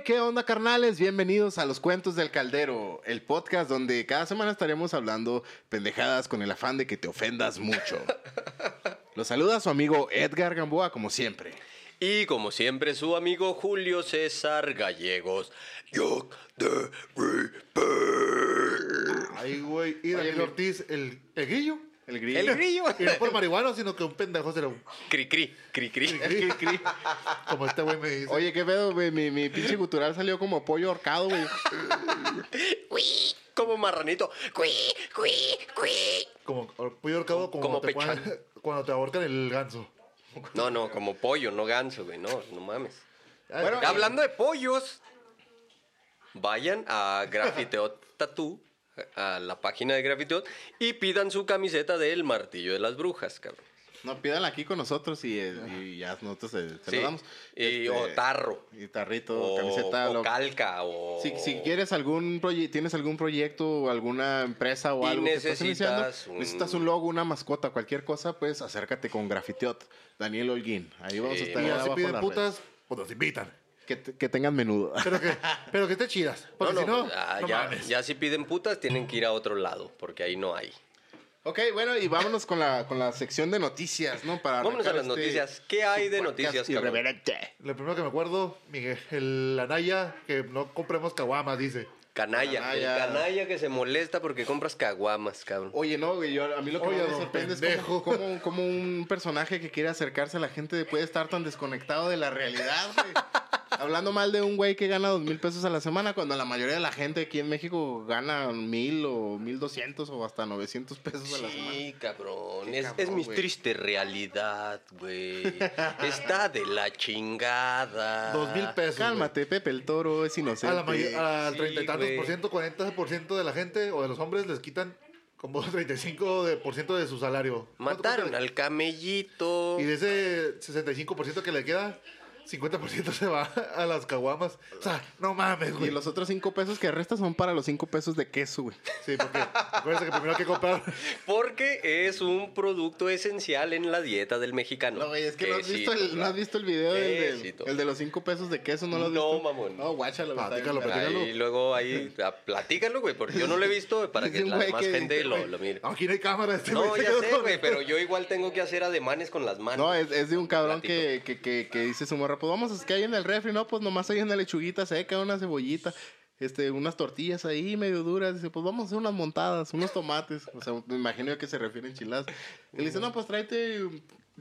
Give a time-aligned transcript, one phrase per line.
[0.00, 0.98] Hey, ¿qué onda, carnales?
[0.98, 6.40] Bienvenidos a Los Cuentos del Caldero, el podcast donde cada semana estaremos hablando pendejadas con
[6.40, 8.02] el afán de que te ofendas mucho.
[9.14, 11.52] Los saluda su amigo Edgar Gamboa, como siempre.
[11.98, 15.52] Y como siempre, su amigo Julio César Gallegos.
[15.92, 16.30] Yo.
[19.36, 19.98] Ay, güey.
[20.02, 21.78] Y Daniel Ortiz, el, el grillo.
[22.10, 22.40] El grillo.
[22.40, 22.84] El grillo.
[22.98, 24.82] Y no por marihuano, sino que un pendejo será un.
[25.08, 26.18] Cri cri, cri cri.
[26.18, 26.80] Cri, cri.
[27.48, 28.32] Como este güey me dice.
[28.32, 29.10] Oye, qué pedo, güey.
[29.10, 31.44] Mi, mi pinche gutural salió como pollo ahorcado, güey.
[32.88, 33.02] Cui,
[33.54, 34.30] Como marranito.
[34.52, 34.70] Cui,
[35.14, 35.32] cui,
[35.74, 35.90] cui.
[36.44, 39.86] Como pollo ahorcado, como, Como te ponen- cuando te ahorcan el ganso.
[40.54, 42.18] No, no, como pollo, no ganso, güey.
[42.18, 42.94] No, no mames.
[43.48, 45.00] Bueno, Ay, Hablando de pollos,
[46.34, 48.60] vayan a Grafiteot Tattoo,
[49.16, 50.46] a la página de Grafiteot,
[50.78, 53.64] y pidan su camiseta del martillo de las brujas, cabrón.
[54.02, 56.96] No, pídanla aquí con nosotros y, eh, y ya nosotros se, se Sí.
[56.96, 57.20] lo damos.
[57.54, 58.66] Y, Este, o tarro.
[58.72, 60.08] Y tarrito, O, camiseta.
[60.08, 61.20] o lo- calca, o...
[61.22, 65.34] Si, si quieres algún proyecto, tienes algún proyecto o alguna empresa o Y algo que
[65.34, 69.86] estás iniciando, necesitas un- necesitas un logo, una mascota, cualquier cosa, pues acércate con Grafiteot,
[70.18, 70.90] Daniel Holguín.
[71.00, 73.52] Ahí vamos a estar Y ya se piden putas, pues nos invitan.
[73.90, 74.92] Que, te- que tengan menudo.
[75.04, 75.36] Pero que,
[75.72, 76.46] pero que esté chidas.
[76.56, 77.88] Porque No, si no, no, pues, ah, no ya, mames.
[77.88, 80.72] ya si piden putas tienen que ir a otro lado, porque ahí no hay.
[81.42, 84.40] ok, bueno, y vámonos con la, con la sección de noticias, ¿no?
[84.40, 85.62] Para Vámonos a las este noticias.
[85.66, 86.84] ¿Qué hay de noticias, cabrón?
[86.84, 87.54] irreverente.
[87.58, 91.88] Lo primero que me acuerdo, Miguel, el Anaya, que no compremos caguamas, dice.
[92.12, 92.96] Canalla, Canalla.
[93.06, 95.70] el canalla que se molesta porque compras caguamas, cabrón.
[95.74, 98.66] Oye, no, güey, yo, a mí lo que Oye, me sorprende es cómo, cómo- cómo
[98.66, 102.90] un personaje que quiere acercarse a la gente puede estar tan desconectado de la realidad,
[102.96, 103.14] güey.
[103.70, 106.44] Hablando mal de un güey que gana dos mil pesos a la semana, cuando la
[106.44, 110.98] mayoría de la gente aquí en México gana mil o mil doscientos o hasta 900
[110.98, 111.70] pesos a la semana.
[111.72, 112.74] Sí, cabrón.
[112.74, 115.42] Es, cabrón, es mi triste realidad, güey.
[116.02, 118.32] Está de la chingada.
[118.32, 118.96] Dos mil pesos.
[118.96, 120.72] Cálmate, Pepe el Toro, es inocente.
[120.72, 123.52] A la may- al Sí, treinta y tantos por ciento, 40 por ciento de la
[123.52, 124.96] gente o de los hombres les quitan
[125.36, 127.68] como 35 de- por ciento de su salario.
[127.78, 129.78] ¿Cuánto Mataron al camellito.
[129.80, 131.98] Y de ese 65% que le queda,
[132.50, 133.42] 50% se va
[133.76, 134.58] a las caguamas.
[134.78, 135.90] O sea, no mames, Y güey.
[135.90, 138.76] los otros cinco pesos que restas son para los cinco pesos de queso, güey.
[139.06, 140.82] Sí, porque acuérdense que primero hay que comprar.
[141.26, 144.98] Porque es un producto esencial en la dieta del mexicano.
[145.00, 147.76] No, güey, es que no has, visto el, no has visto el video del, el
[147.76, 149.42] de los cinco pesos de queso, ¿no lo has No, visto?
[149.52, 149.76] mamón.
[149.76, 150.34] No, guáchalo.
[150.34, 151.20] Platícalo, platícalo.
[151.20, 154.58] Ahí, luego ahí, ah, platícalo, güey, porque yo no lo he visto para que la
[154.58, 155.80] demás que- gente que, lo, lo mire.
[155.82, 156.56] Aquí no hay cámara.
[156.56, 159.86] Este No, ya sé, güey, pero yo igual tengo que hacer ademanes con las manos.
[159.86, 162.72] No, es, es de un cabrón que, que, que, que dice su morra, pues vamos,
[162.72, 165.94] es que hay en el refri, no, pues nomás hay una lechuguita seca, una cebollita,
[166.40, 170.48] este, unas tortillas ahí medio duras, dice, pues vamos a hacer unas montadas, unos tomates,
[170.54, 172.26] o sea, me imagino que se refiere a enchiladas.
[172.72, 173.88] Y le dice, no, pues tráete,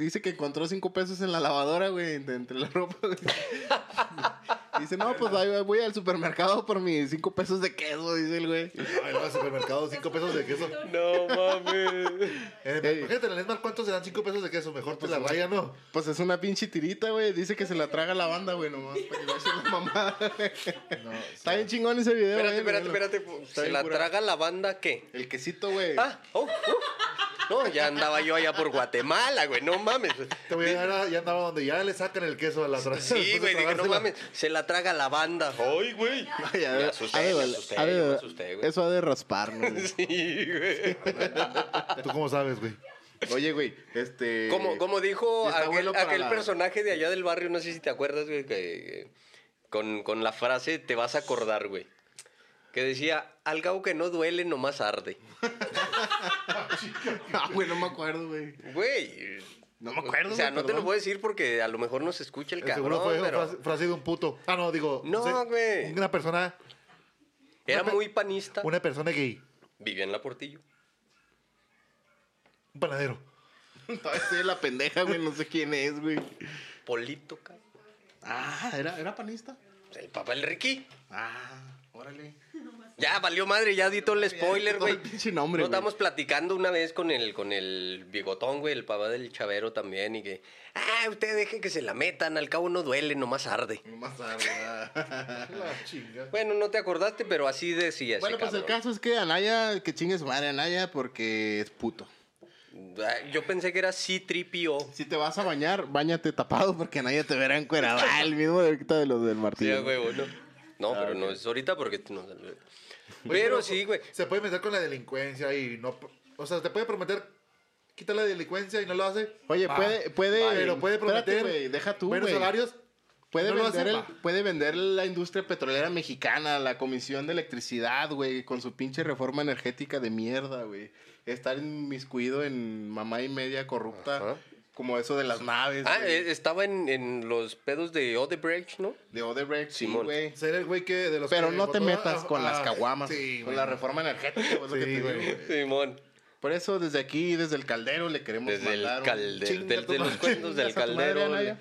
[0.05, 3.17] dice que encontró cinco pesos en la lavadora, güey, de- entre la ropa, güey.
[4.79, 8.47] Dice, no, pues ahí voy al supermercado por mis cinco pesos de queso, dice el
[8.47, 8.71] güey.
[9.03, 10.69] Ay, no, al supermercado, 5 pesos de queso.
[10.93, 12.31] No mames.
[12.63, 12.99] Eh.
[13.01, 14.71] Imagínate, Esmar, ¿cuántos serán 5 pesos de queso?
[14.71, 15.73] Mejor te la raya, ¿no?
[15.91, 18.97] Pues es una pinche tirita, güey, dice que se la traga la banda, güey, nomás,
[19.09, 20.17] para que no se la mamada.
[21.03, 23.05] No, Está bien chingón ese video, Espérate, güey, espérate, míralo.
[23.25, 23.43] espérate.
[23.43, 25.09] Está ¿Se bien la traga la banda qué?
[25.11, 25.95] El quesito, güey.
[25.97, 26.47] Ah, oh, oh.
[27.49, 30.11] No, ya andaba yo allá por Guatemala, güey, no mames.
[30.47, 32.79] Te voy a llegar a, ya andaba donde ya le sacan el queso a la
[32.79, 35.53] tra- Sí, güey, dije, no mames, se la traga la banda.
[35.57, 36.27] Ay, güey.
[36.53, 38.67] Ay, a Me ver, asusté, me asusté, yo me asusté, güey.
[38.69, 39.71] Eso ha de rasparnos.
[39.71, 39.87] güey.
[39.87, 40.97] Sí, güey.
[42.03, 42.73] ¿Tú cómo sabes, güey?
[43.31, 44.47] Oye, güey, este.
[44.49, 47.89] Como, como dijo aquel, aquel la- personaje de allá del barrio, no sé si te
[47.89, 49.11] acuerdas, güey, que, que
[49.69, 51.85] con, con la frase te vas a acordar, güey.
[52.79, 55.17] Que decía, al gao que no duele, nomás arde.
[57.33, 58.53] Ah, güey, no me acuerdo, güey.
[58.73, 59.39] Güey.
[59.81, 60.85] No me acuerdo, O sea, güey, no te lo perdón.
[60.85, 63.63] puedo decir porque a lo mejor no se escucha el Seguro cabrón, fue pero frase,
[63.63, 64.39] frase de un puto.
[64.47, 65.01] Ah, no, digo.
[65.03, 65.91] No, sé, güey.
[65.91, 66.55] Una persona,
[67.67, 68.61] era una muy panista.
[68.63, 69.41] una persona gay.
[69.79, 70.61] Vivía en la Portillo.
[72.73, 73.19] Un panadero.
[73.87, 76.17] Todavía estoy la pendeja, güey, no sé quién es, güey.
[76.85, 77.61] Polito, cabrón.
[78.21, 79.57] Ah, ¿era, era panista?
[79.95, 80.87] El papá del Ricky.
[81.09, 82.35] Ah, órale.
[82.99, 84.97] Ya, valió madre, ya di todo el spoiler, güey.
[85.01, 85.71] pinche nombre, No güey.
[85.71, 90.15] estábamos platicando una vez con el, con el bigotón, güey, el papá del chavero también,
[90.17, 90.41] y que,
[90.75, 93.81] ah, usted deje que se la metan, al cabo no duele, nomás arde.
[93.97, 95.47] Más tarde, ah.
[95.49, 96.25] La chinga.
[96.31, 99.79] Bueno, no te acordaste, pero así decía ese Bueno, pues el caso es que Anaya,
[99.81, 102.07] que chingue su madre Anaya porque es puto.
[103.31, 104.91] Yo pensé que era C-3PO.
[104.93, 107.99] Si te vas a bañar, bañate tapado porque Anaya te verá encuerado.
[108.09, 109.77] Ah, el mismo de ahorita de los del Sí, martillo.
[109.79, 110.23] a huevo, ¿no?
[110.79, 112.25] No, Ah, pero no es ahorita porque no
[113.27, 113.99] Pero sí, güey.
[114.11, 115.97] Se puede meter con la delincuencia y no.
[116.37, 117.23] O sea, te puede prometer
[117.95, 119.29] quitar la delincuencia y no lo hace.
[119.47, 119.75] Oye, Va.
[119.75, 120.39] puede, puede.
[120.55, 122.39] Pero puede espérate, prometer güey, deja tú, buenos güey.
[122.39, 122.75] salarios
[123.31, 128.43] Puede, No vender el- puede vender la industria petrolera mexicana, la Comisión de Electricidad, güey,
[128.43, 130.91] con su pinche reforma energética de mierda, güey.
[131.27, 134.35] Estar inmiscuido en mamá y media corrupta, Ajá.
[134.79, 136.09] Como eso de las naves, Ah, güey.
[136.09, 138.95] eh, estaba en, en los pedos de Odebrecht, ¿no?
[139.11, 140.05] de Odebrecht, sí, Simón.
[140.05, 140.33] güey.
[140.37, 142.61] Ser el güey que de los Pero que no te a- metas con a- las
[142.61, 143.57] caguamas, Sí, con güey.
[143.57, 145.63] la reforma energética, güey, lo que te.
[145.63, 145.99] Simón.
[146.39, 149.99] Por eso, desde aquí, desde el caldero, le queremos Desde el mandar un caldero, de
[149.99, 151.57] los cuentos del madre, caldero.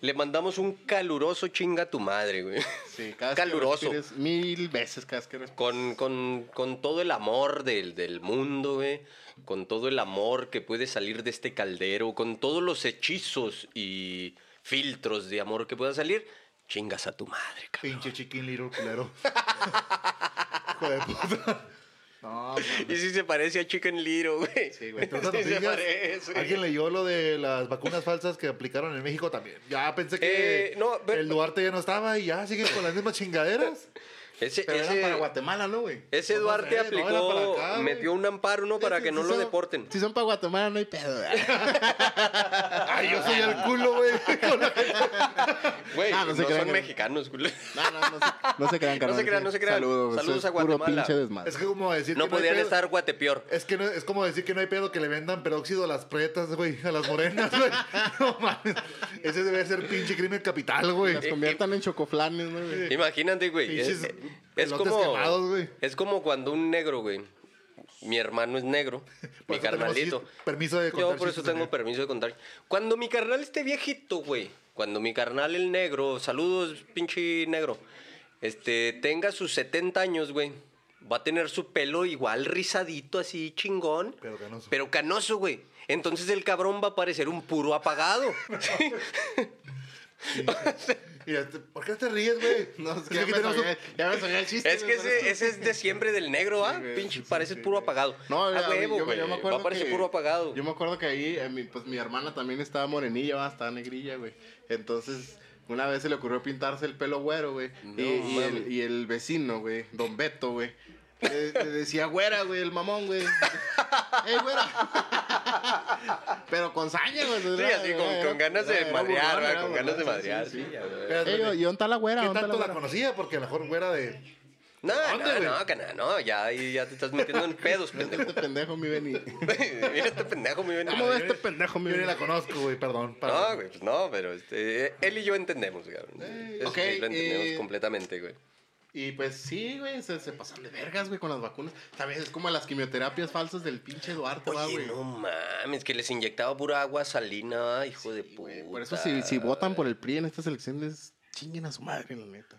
[0.00, 2.60] Le, mandamos un caluroso chinga a tu madre, güey.
[2.88, 3.90] Sí, cada vez Caluroso.
[3.90, 5.54] que mil veces cada vez que.
[5.54, 9.02] Con, con, con todo el amor del, del mundo, güey.
[9.44, 12.14] Con todo el amor que puede salir de este caldero.
[12.14, 16.26] Con todos los hechizos y filtros de amor que pueda salir.
[16.68, 17.92] Chingas a tu madre, cabrón.
[18.00, 19.10] Pinche chiquín little culero.
[20.80, 21.68] Hijo de puta.
[22.22, 22.54] No,
[22.88, 24.72] Y si se parece a Chicken Little, güey.
[24.72, 25.08] Sí, güey.
[25.32, 26.38] Sí se parece.
[26.38, 29.56] Alguien leyó lo de las vacunas falsas que aplicaron en México también.
[29.68, 32.94] Ya pensé que Eh, no, el Duarte ya no estaba y ya siguen con las
[32.94, 33.88] mismas chingaderas.
[34.38, 36.02] Ese, Pero ese, era para Guatemala, ¿no, güey?
[36.10, 37.82] ese No Duarte no, aplicó, acá, güey.
[37.84, 38.78] metió un amparo, ¿no?
[38.78, 39.86] Para Sí, que no lo son- deporten.
[39.90, 41.16] Si son para Guatemala, no hay pedo.
[41.16, 41.28] güey.
[42.88, 44.10] Ay, yo soy el culo, güey.
[45.94, 47.48] Güey, Ah, no, no se crean son que- mexicanos, culo.
[47.74, 48.24] No, no, no se,
[48.58, 49.18] no se crean, carnal.
[49.18, 49.74] se crean, no se crean.
[49.76, 50.16] Saludos.
[50.16, 51.06] Saludos a Guatemala.
[51.46, 53.44] Es que como decir No que no podían estar guatepeor.
[53.50, 55.86] Es que no- es como decir que no hay pedo que le vendan peróxido a
[55.86, 57.70] las pretas, güey, a las morenas, güey.
[58.20, 58.74] No mames.
[59.22, 61.14] Ese debe ser pinche crimen capital, güey.
[61.14, 62.92] Las conviertan en chocoflanes, ¿no, güey?
[62.92, 63.80] Imagínate, güey.
[64.56, 65.00] Es, como.
[65.00, 65.68] quemados, güey.
[65.80, 67.20] Es como cuando un negro, güey.
[68.02, 69.02] Mi hermano es negro.
[69.48, 70.24] Mi carnalito.
[70.44, 72.36] permiso de Yo contar por eso tengo permiso de contar.
[72.68, 74.50] Cuando mi carnal esté viejito, güey.
[74.74, 77.78] Cuando mi carnal el negro, saludos, pinche negro.
[78.42, 80.52] Este, tenga sus 70 años, güey.
[81.10, 84.14] Va a tener su pelo igual rizadito, así chingón.
[84.20, 84.66] Pero canoso.
[84.68, 85.60] Pero canoso, güey.
[85.88, 88.32] Entonces el cabrón va a parecer un puro apagado.
[91.26, 92.68] Mira, te- ¿por qué te ríes, güey?
[92.78, 94.72] No, es que Es ya me, un- soñé, ya me soñé el chiste.
[94.72, 96.80] Es que ese, ese es de siempre del negro, ¿ah?
[96.80, 98.16] Sí, Pinche, sí, parece sí, puro apagado.
[98.28, 99.18] No, a ya, huevo, yo, güey.
[99.18, 100.54] yo me acuerdo Va a parecer que- puro apagado.
[100.54, 103.48] Yo me acuerdo que ahí, eh, mi, pues mi hermana también estaba morenilla, ¿va?
[103.48, 104.34] estaba negrilla, güey.
[104.68, 105.36] Entonces,
[105.68, 107.70] una vez se le ocurrió pintarse el pelo güero, güey.
[107.82, 108.70] No y, y el, mames.
[108.70, 110.72] y el vecino, güey, don Beto, güey.
[111.22, 113.22] Le, le decía güera, güey, el mamón, güey.
[114.26, 114.68] ¡Ey, güera!
[116.50, 117.42] Pero con saña, güey.
[117.42, 119.62] Sí, así con, con ganas de madrear, ¿verdad?
[119.62, 120.46] con ganas de madrear.
[120.48, 121.00] Sí, ya, güey.
[121.02, 121.56] Espérate, Ey, espérate.
[121.56, 122.20] ¿y dónde está la güera?
[122.22, 122.80] ¿Qué ¿Dónde está tanto la güera?
[122.80, 123.14] conocía?
[123.14, 124.36] Porque a lo mejor güera de...
[124.82, 125.44] No, ¿Dónde, no, güey?
[125.44, 128.30] no, cana, no, ya, ya te estás metiendo en pedos, Mira pendejo.
[128.30, 129.12] este pendejo, mi Beni.
[129.40, 130.86] Mira este pendejo, mi ven.
[130.86, 132.06] ¿Cómo yo ves este pendejo, mi Yo ni Beni?
[132.06, 133.18] la conozco, güey, perdón.
[133.20, 136.22] No, güey, pues no, pero este, él y yo entendemos, cabrón.
[136.22, 138.34] Eso ok, sí, lo entendemos eh, completamente, güey.
[138.98, 141.74] Y pues sí, güey, se, se pasan de vergas, güey, con las vacunas.
[141.98, 144.86] Sabes, es como las quimioterapias falsas del pinche Duarte, va, Oye, güey.
[144.86, 148.40] no mames, que les inyectaba pura agua salina, hijo de puta.
[148.40, 151.82] Güey, Por eso si, si votan por el PRI en estas elecciones, chinguen a su
[151.82, 152.56] madre, la neta.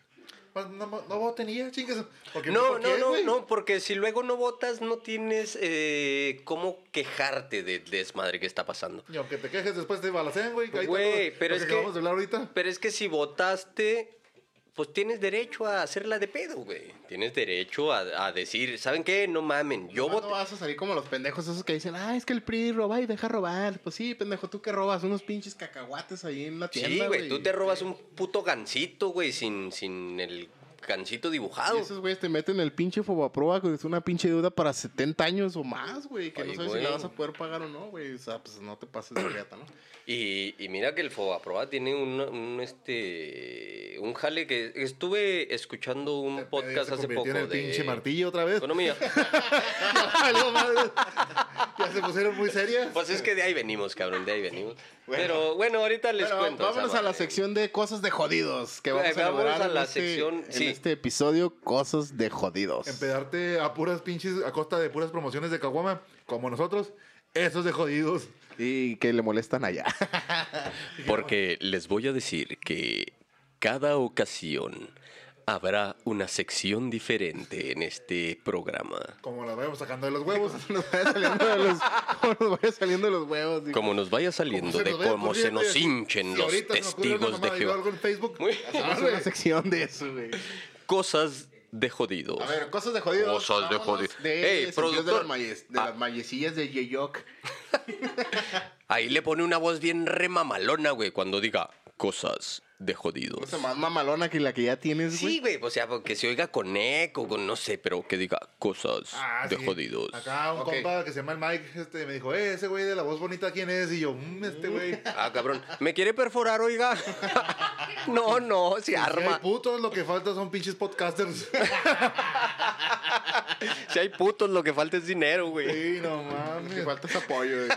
[0.54, 2.06] Pues no, no voten y ya, chingas.
[2.32, 6.84] Porque No, ¿por no, no, no, porque si luego no votas, no tienes eh, cómo
[6.92, 9.04] quejarte del desmadre que está pasando.
[9.12, 10.70] Y aunque te quejes después te balacean, güey.
[10.70, 12.52] Güey, pero es que- acabamos de hablar ahorita.
[12.54, 14.20] Pero es que si votaste,
[14.78, 16.94] pues tienes derecho a hacerla de pedo, güey.
[17.10, 19.28] Tienes derecho a, a decir, ¿saben qué?
[19.28, 20.28] No mamen, yo No voté.
[20.28, 23.02] vas a salir como los pendejos esos que dicen, ah, es que el PRI roba
[23.02, 23.80] y deja robar.
[23.80, 27.28] Pues sí, pendejo, tú que robas unos pinches cacahuates ahí en la tienda, Sí, güey,
[27.28, 30.48] tú te robas un puto gancito, güey, sin, sin el
[30.86, 31.80] gancito Y dibujado.
[31.80, 35.56] esos güeyes te meten el pinche Fobaproa, que es una pinche deuda para 70 años
[35.56, 36.32] o más, güey.
[36.34, 36.82] Que Ay, no sabes güey.
[36.82, 38.14] si la vas a poder pagar o no, güey.
[38.14, 39.64] O sea, pues no te pases de reata, ¿no?
[40.06, 46.20] Y, y mira que el Fobaproa tiene un, un, este un jale que estuve escuchando
[46.20, 48.58] un podcast hace poco en el de pinche martillo otra vez.
[48.58, 48.96] economía.
[50.24, 50.80] Algo madre.
[51.80, 52.90] ya se pusieron muy serias.
[52.94, 54.76] Pues es que de ahí venimos, cabrón, de ahí venimos.
[55.08, 55.24] Bueno.
[55.24, 56.64] Pero bueno, ahorita les Bueno, cuento.
[56.66, 58.82] vámonos a la sección de cosas de jodidos.
[58.82, 60.68] Que vamos a vámonos lograr a en la este- sección, en sí.
[60.68, 62.88] este episodio, cosas de jodidos.
[62.88, 66.92] Empedarte a puras pinches, a costa de puras promociones de Caguama, como nosotros,
[67.34, 68.28] esos de jodidos.
[68.58, 69.86] Y que le molestan allá.
[71.08, 73.14] Porque les voy a decir que
[73.60, 74.90] cada ocasión
[75.48, 79.00] habrá una sección diferente en este programa.
[79.22, 80.52] Como las vayamos sacando de los huevos.
[80.70, 81.80] nos vaya saliendo de los,
[82.40, 83.64] nos vaya saliendo de los huevos.
[83.66, 83.74] digo.
[83.74, 87.52] Como nos vaya saliendo de nos vaya cómo se nos hinchen si los testigos de
[87.52, 87.74] Jehová.
[87.76, 88.38] algo en Facebook.
[88.70, 90.32] Hacemos una sección de eso, güey.
[90.86, 92.42] Cosas de jodidos.
[92.42, 93.46] A ver, cosas de jodidos.
[93.46, 94.16] Cosas de jodidos.
[94.22, 95.86] De de, las malles- de Ah.
[95.86, 97.20] las mallecillas de Yeyok.
[98.88, 103.42] Ahí le pone una voz bien remamalona, güey, cuando diga cosas de jodidos.
[103.42, 105.34] O sea, más mamalona que la que ya tienes, güey.
[105.34, 108.40] Sí, güey, o sea, que se oiga con eco, con no sé, pero que diga
[108.60, 109.66] cosas Ah, de sí.
[109.66, 110.14] jodidos.
[110.14, 112.96] Acá un compa que se llama el Mike este, me dijo, eh, ese güey de
[112.96, 113.92] la voz bonita, ¿quién es?
[113.92, 115.02] Y yo, "Mm, este güey.
[115.06, 115.60] Ah, cabrón.
[115.80, 116.96] ¿Me quiere perforar, oiga?
[118.08, 119.40] no, no, se Si hay arma.
[119.42, 121.50] putos, lo que falta son pinches podcasters.
[123.90, 125.68] Si hay putos, lo que falta es dinero, güey.
[125.96, 126.86] Sí, no Que mames.
[126.86, 127.70] falta ese apoyo, güey.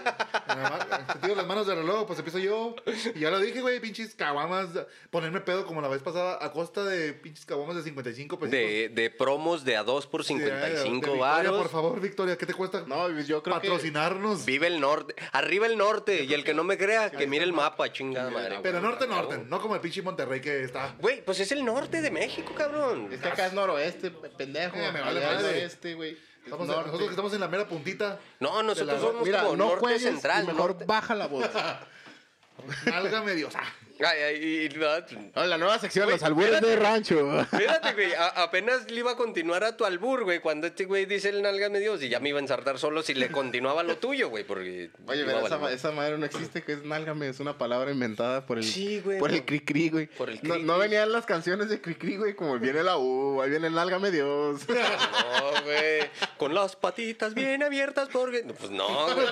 [0.46, 2.74] Nada más, Te digo las manos de reloj, pues empiezo yo.
[3.14, 4.68] Y ya lo dije, güey, pinches caguamas.
[5.10, 8.50] Ponerme pedo como la vez pasada a costa de pinches caguamas de 55 pesos.
[8.50, 11.56] De, de promos de a dos por 55 varos.
[11.56, 13.50] Por favor, Victoria, ¿qué te cuesta No, yo creo que...
[13.50, 14.44] patrocinarnos?
[14.44, 15.14] Vive el norte.
[15.32, 16.24] Arriba el norte.
[16.24, 18.58] Y el que no me crea, que mire el mapa, chingada madre.
[18.62, 20.94] Pero norte, norte, no como el pinche Monterrey que está.
[21.00, 23.08] Güey, pues es el norte de México, cabrón.
[23.12, 24.76] Es que acá es noroeste, pendejo.
[24.76, 25.62] Eh, me vale madre.
[25.62, 26.16] oeste, güey.
[26.50, 26.86] Es Estamos- norte.
[26.86, 28.18] nosotros que estamos en la mera puntita.
[28.40, 30.44] No, nosotros somos Mira, como no norte juegues central.
[30.44, 31.44] y mejor norte- baja la voz.
[32.86, 33.54] Nálgame Dios.
[33.56, 33.62] Ah,
[34.02, 34.86] Ay, ay, y- no,
[35.34, 37.40] Ah, la nueva sección, Güey, los albures de rancho.
[37.52, 38.12] Espérate, güey.
[38.14, 40.40] a- apenas le iba a continuar a tu albur, güey.
[40.40, 43.12] Cuando este güey dice el nalgame Dios y ya me iba a ensartar solo si
[43.14, 44.44] le continuaba lo tuyo, güey.
[44.44, 44.90] Porque.
[45.06, 48.46] Oye, pero a esa, esa madre no existe, que es nálgame, es una palabra inventada
[48.46, 49.36] por el, Sí, güey, por no.
[49.36, 50.06] el cri-cri, güey.
[50.06, 50.62] Por el no, cri-cri.
[50.64, 54.10] no venían las canciones de cri-cri, güey, como viene la U, ahí viene el nálgame
[54.10, 54.62] Dios.
[54.68, 56.08] No, güey.
[56.38, 58.42] Con las patitas bien abiertas porque.
[58.44, 59.26] No, Pues no, güey.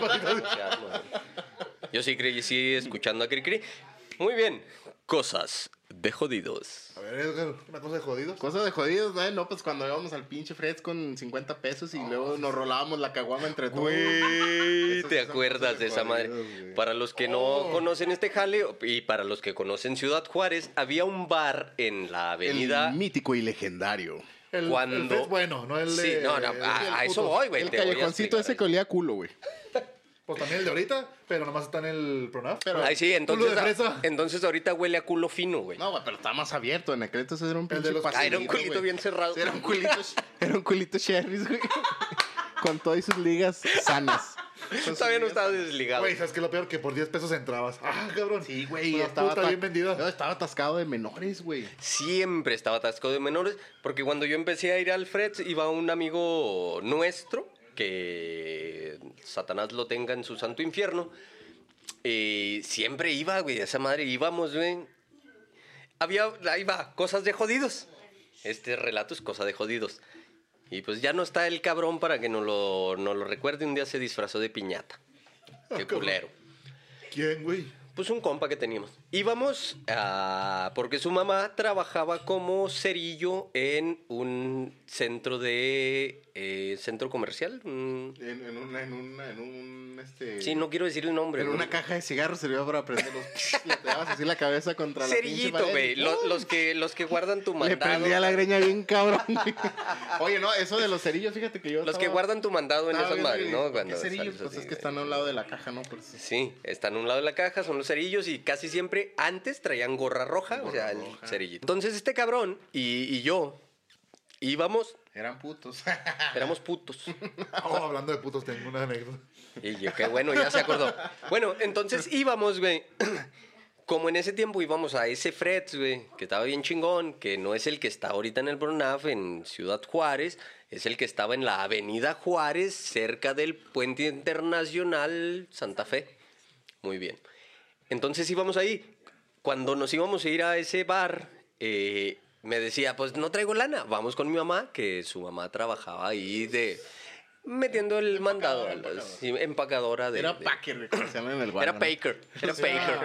[1.92, 3.62] Yo sí creí, sí, escuchando a Cricri.
[4.18, 4.62] Muy bien.
[5.06, 6.92] Cosas de jodidos.
[6.96, 8.38] A ver, Edgar, una cosa de jodidos.
[8.38, 9.30] Cosas de jodidos, ¿no?
[9.30, 13.12] No, pues cuando íbamos al pinche Freds con 50 pesos y luego nos rolábamos la
[13.14, 13.82] caguama entre todos.
[13.82, 16.74] Güey, ¿te acuerdas de esa madre?
[16.76, 17.72] Para los que no Oh.
[17.72, 22.32] conocen este jale y para los que conocen Ciudad Juárez, había un bar en la
[22.32, 22.90] avenida.
[22.90, 24.22] El mítico y legendario.
[24.52, 26.22] El, Cuando- el Fred bueno, no el Sí, de.
[26.22, 27.62] no, no, el- a, a eso voy, güey.
[27.62, 29.30] El te voy a callejoncito ese que olía a culo, güey.
[30.28, 32.58] Pues también el de ahorita, pero nomás está en el Pronaf.
[32.62, 33.96] Pero- Ay, sí, Culo entonces, de fresa.
[34.02, 35.78] entonces ahorita huele a culo fino, güey.
[35.78, 36.92] No, güey, pero estaba más abierto.
[36.92, 38.82] En aquel entonces era un pinche de los- Ah, era un culito güey.
[38.82, 39.34] bien cerrado.
[39.36, 39.96] Era un culito,
[40.38, 41.58] era un culito Sherry's, güey.
[42.62, 44.34] Con todas sus ligas sanas.
[44.98, 46.02] Todavía no estaba desligado.
[46.02, 46.68] Güey, ¿sabes qué es lo peor?
[46.68, 47.78] Que por 10 pesos entrabas.
[47.82, 48.44] Ah, cabrón.
[48.44, 48.96] Sí, güey.
[48.96, 49.94] Una Estaba, puta ata- bien vendida.
[49.96, 51.66] No, estaba atascado de menores, güey.
[51.80, 55.88] Siempre estaba atascado de menores, porque cuando yo empecé a ir al Freds, iba un
[55.88, 61.12] amigo nuestro, que Satanás lo tenga en su santo infierno,
[62.02, 64.78] y siempre iba, güey, esa madre, íbamos, güey.
[66.00, 67.86] Había, ahí va, cosas de jodidos.
[68.42, 70.00] Este relato es cosa de jodidos.
[70.70, 73.64] Y pues ya no está el cabrón para que nos lo, nos lo recuerde.
[73.64, 75.00] Un día se disfrazó de piñata.
[75.68, 76.00] Qué cabrón.
[76.00, 76.28] culero.
[77.12, 77.64] ¿Quién, güey?
[77.98, 78.92] Pues un compa que teníamos.
[79.10, 80.70] Íbamos a...
[80.76, 86.22] porque su mamá trabajaba como cerillo en un centro de...
[86.36, 87.60] eh, centro comercial.
[87.64, 90.40] En, en una, en una, en un, este...
[90.42, 91.42] Sí, no quiero decir el nombre.
[91.42, 93.24] En una caja de cigarros servía para prenderlos.
[93.64, 95.70] Le pegabas así la cabeza contra la Cerillito, pared.
[95.72, 95.96] güey.
[95.96, 97.80] Lo- Los, que, los que guardan tu Le mandado.
[97.80, 99.20] prendía la greña bien cabrón.
[100.20, 102.96] Oye, no, eso de los cerillos, fíjate que yo Los que guardan tu mandado en
[102.96, 103.72] esas madres, ¿no?
[103.72, 104.36] Cuando ¿Qué cerillos?
[104.40, 105.82] Pues es que están a un lado de la caja, ¿no?
[106.00, 109.60] Sí, están a un lado de la caja, son los cerillos y casi siempre antes
[109.60, 111.26] traían gorra roja, o sea, el roja.
[111.26, 111.64] cerillito.
[111.64, 113.60] Entonces este cabrón y, y yo
[114.40, 115.82] íbamos, eran putos.
[116.34, 117.04] éramos putos.
[117.64, 119.18] Oh, hablando de putos, tengo una anécdota.
[119.62, 120.94] Y yo, qué bueno, ya se acordó.
[121.28, 122.84] Bueno, entonces íbamos, güey.
[123.84, 127.54] Como en ese tiempo íbamos a ese Freds, güey, que estaba bien chingón, que no
[127.54, 131.34] es el que está ahorita en el Bronaf, en Ciudad Juárez, es el que estaba
[131.34, 136.18] en la Avenida Juárez, cerca del Puente Internacional Santa Fe.
[136.82, 137.18] Muy bien.
[137.88, 138.96] Entonces íbamos ahí.
[139.42, 141.28] Cuando nos íbamos a ir a ese bar,
[141.60, 146.08] eh, me decía, pues no traigo lana, vamos con mi mamá, que su mamá trabajaba
[146.08, 146.80] ahí de
[147.44, 148.68] metiendo el mandado,
[149.02, 150.18] sí, empacadora de...
[150.18, 151.62] Era de- Packer, se llama en el bar.
[151.64, 151.78] Era ¿no?
[151.78, 152.98] Baker, era Baker.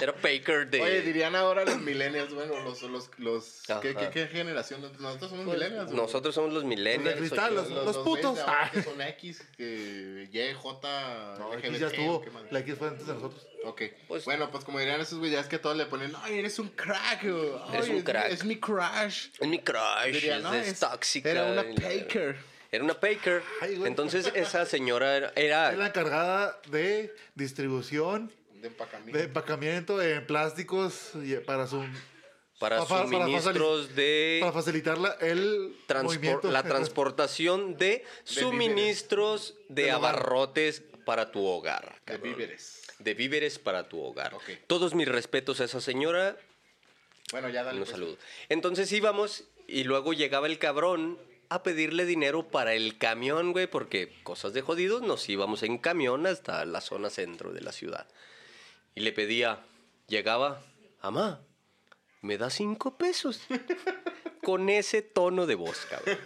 [0.00, 0.80] Era Baker de...
[0.80, 4.82] Oye, dirían ahora los millennials, bueno, los, los, los, ¿qué, qué, qué generación?
[4.98, 5.86] Nosotros somos Pues, millennials.
[5.86, 5.96] güey.
[5.96, 7.04] nosotros somos los millennials.
[7.20, 8.38] Los cristal, los- dos putos.
[8.46, 8.70] Ah.
[8.72, 12.24] que son X, que Y, J, No, LGBT, ya estuvo.
[12.50, 13.46] La X fue antes de nosotros.
[13.64, 13.82] Ok.
[14.08, 16.68] Pues- bueno, pues como dirían esos güeyes, es que todos le ponen, ay, eres un
[16.70, 17.52] crack, güey.
[17.72, 18.30] Eres un es- crack.
[18.32, 19.28] Es mi crush.
[19.38, 21.30] Es mi crush, Diría, es, no, es es- tóxica.
[21.30, 22.36] era una Baker.
[22.74, 23.42] Era una Baker.
[23.60, 23.88] Ay, güey.
[23.88, 25.32] Entonces esa señora era...
[25.36, 29.18] era- Es la encargada de distribución, De empacamiento.
[29.18, 31.84] de empacamiento en plásticos y para su
[32.58, 34.38] para Pa- para- para suministros de...
[34.40, 36.50] para facilitar la- el transpor- movimiento.
[36.50, 40.14] la transportación de suministros de, Del hogar.
[40.14, 41.96] abarrotes para tu hogar.
[42.06, 42.22] De cabrón.
[42.32, 42.82] víveres.
[42.98, 44.34] De víveres para tu hogar.
[44.34, 44.50] Ok.
[44.66, 46.36] Todos mis respetos a esa señora.
[47.32, 47.78] Bueno, ya dale.
[47.78, 47.90] Un pues.
[47.90, 48.16] saludo.
[48.48, 51.18] Entonces íbamos y luego llegaba el cabrón
[51.54, 56.26] a pedirle dinero para el camión, güey, porque cosas de jodidos nos íbamos en camión
[56.26, 58.08] hasta la zona centro de la ciudad.
[58.94, 59.64] Y le pedía,
[60.06, 60.62] llegaba,
[61.00, 61.40] Amá,
[62.22, 63.40] ¿me da cinco pesos?
[64.44, 66.18] Con ese tono de voz, cabrón.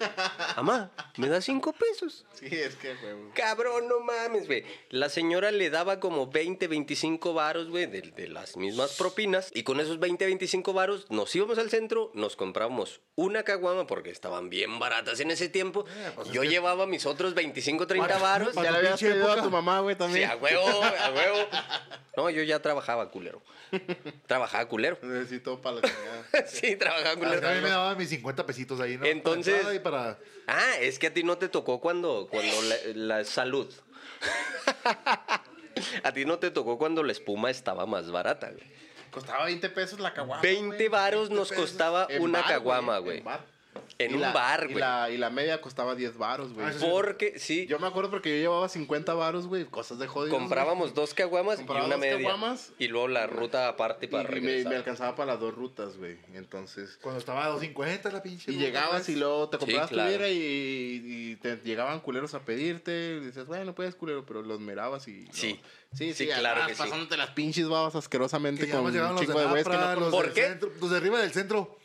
[0.57, 2.25] Amá, ¿me da cinco pesos?
[2.35, 3.15] Sí, es que, güey.
[3.35, 4.65] Cabrón, no mames, güey.
[4.91, 9.51] La señora le daba como 20, 25 varos, güey, de, de las mismas propinas.
[9.55, 14.11] Y con esos 20, 25 varos nos íbamos al centro, nos comprábamos una caguama porque
[14.11, 15.85] estaban bien baratas en ese tiempo.
[15.89, 18.55] Eh, pues es Yo que- llevaba mis otros 25, 30 Para- varos.
[18.55, 20.31] para Ya le habías pedido a tu mamá, güey, Sí, también.
[20.31, 21.39] a huevo, a huevo.
[22.17, 23.43] No, yo ya trabajaba culero.
[24.27, 24.99] Trabajaba culero.
[25.03, 26.47] Necesito para la chingada.
[26.47, 27.49] Sí, trabajaba A mí culero.
[27.63, 29.05] me daban mis 50 pesitos ahí, ¿no?
[29.07, 30.19] Entonces- Para entrada y para...
[30.47, 32.77] Ah, es que a ti no te tocó cuando, cuando la,
[33.19, 33.73] la salud.
[36.03, 38.65] A ti no te tocó cuando la espuma estaba más barata, güey.
[39.13, 40.43] Costaba 20 pesos la caguama.
[40.43, 40.89] 20 güey.
[40.89, 41.65] varos 20 nos pesos.
[41.65, 43.19] costaba En una bar, caguama, güey.
[43.19, 43.45] En, bar.
[43.99, 44.79] En Y un la- bar, y güey.
[44.81, 46.67] la- Y la media costaba 10 varos, güey.
[46.67, 46.79] Ah, sí.
[46.91, 49.65] Porque, sí, Yo me acuerdo porque yo llevaba 50 varos, güey.
[49.65, 50.39] Cosas de jodidos.
[50.39, 52.17] comprábamos dos caguamas y una dos media.
[52.17, 52.73] caguamas.
[52.79, 56.17] Y luego la ruta aparte para Y, y me, alcanzaba para las dos rutas, güey.
[56.35, 56.99] Entonces.
[57.03, 58.51] Cuando estaba a 2.50 la pinche.
[58.51, 59.09] Y ruta, llegabas pues.
[59.11, 60.09] y luego te comprabas claro.
[60.09, 63.19] tu birra y, y te llegaban culeros a pedirte.
[63.21, 65.25] Y dices, bueno, puedes culero, pero los mirabas y.
[65.25, 65.33] no.
[65.33, 65.61] Sí.
[65.95, 66.83] Sí, Sí, sí, claro además, que sí.
[66.83, 69.07] pasándote las pinches babas asquerosamente Que con un chingo
[69.39, 70.43] de de güeyes que no ¿Por qué?
[70.43, 71.79] centro, los de arriba del centro.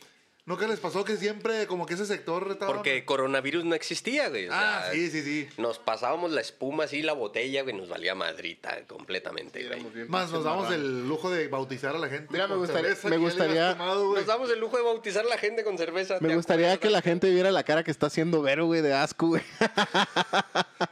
[0.46, 2.74] ¿No que les pasó que siempre como que ese sector estaba...
[2.74, 4.50] Porque coronavirus no existía, güey.
[4.50, 5.48] o Ah, sí, sí, sí.
[5.58, 10.06] Nos pasábamos la espuma así, la botella, güey, nos valía madrita completamente, Sí, güey.
[10.10, 12.28] Más nos damos el lujo de bautizar a la gente.
[12.30, 14.18] Mira, me con gustaría- cerveza me gustaría- tomado, güey.
[14.20, 16.18] Nos damos el lujo de bautizar a la gente con cerveza.
[16.20, 16.82] Me ¿te gustaría acuerdas?
[16.82, 19.44] que la gente viera la cara que está haciendo Vero, güey, de asco, güey.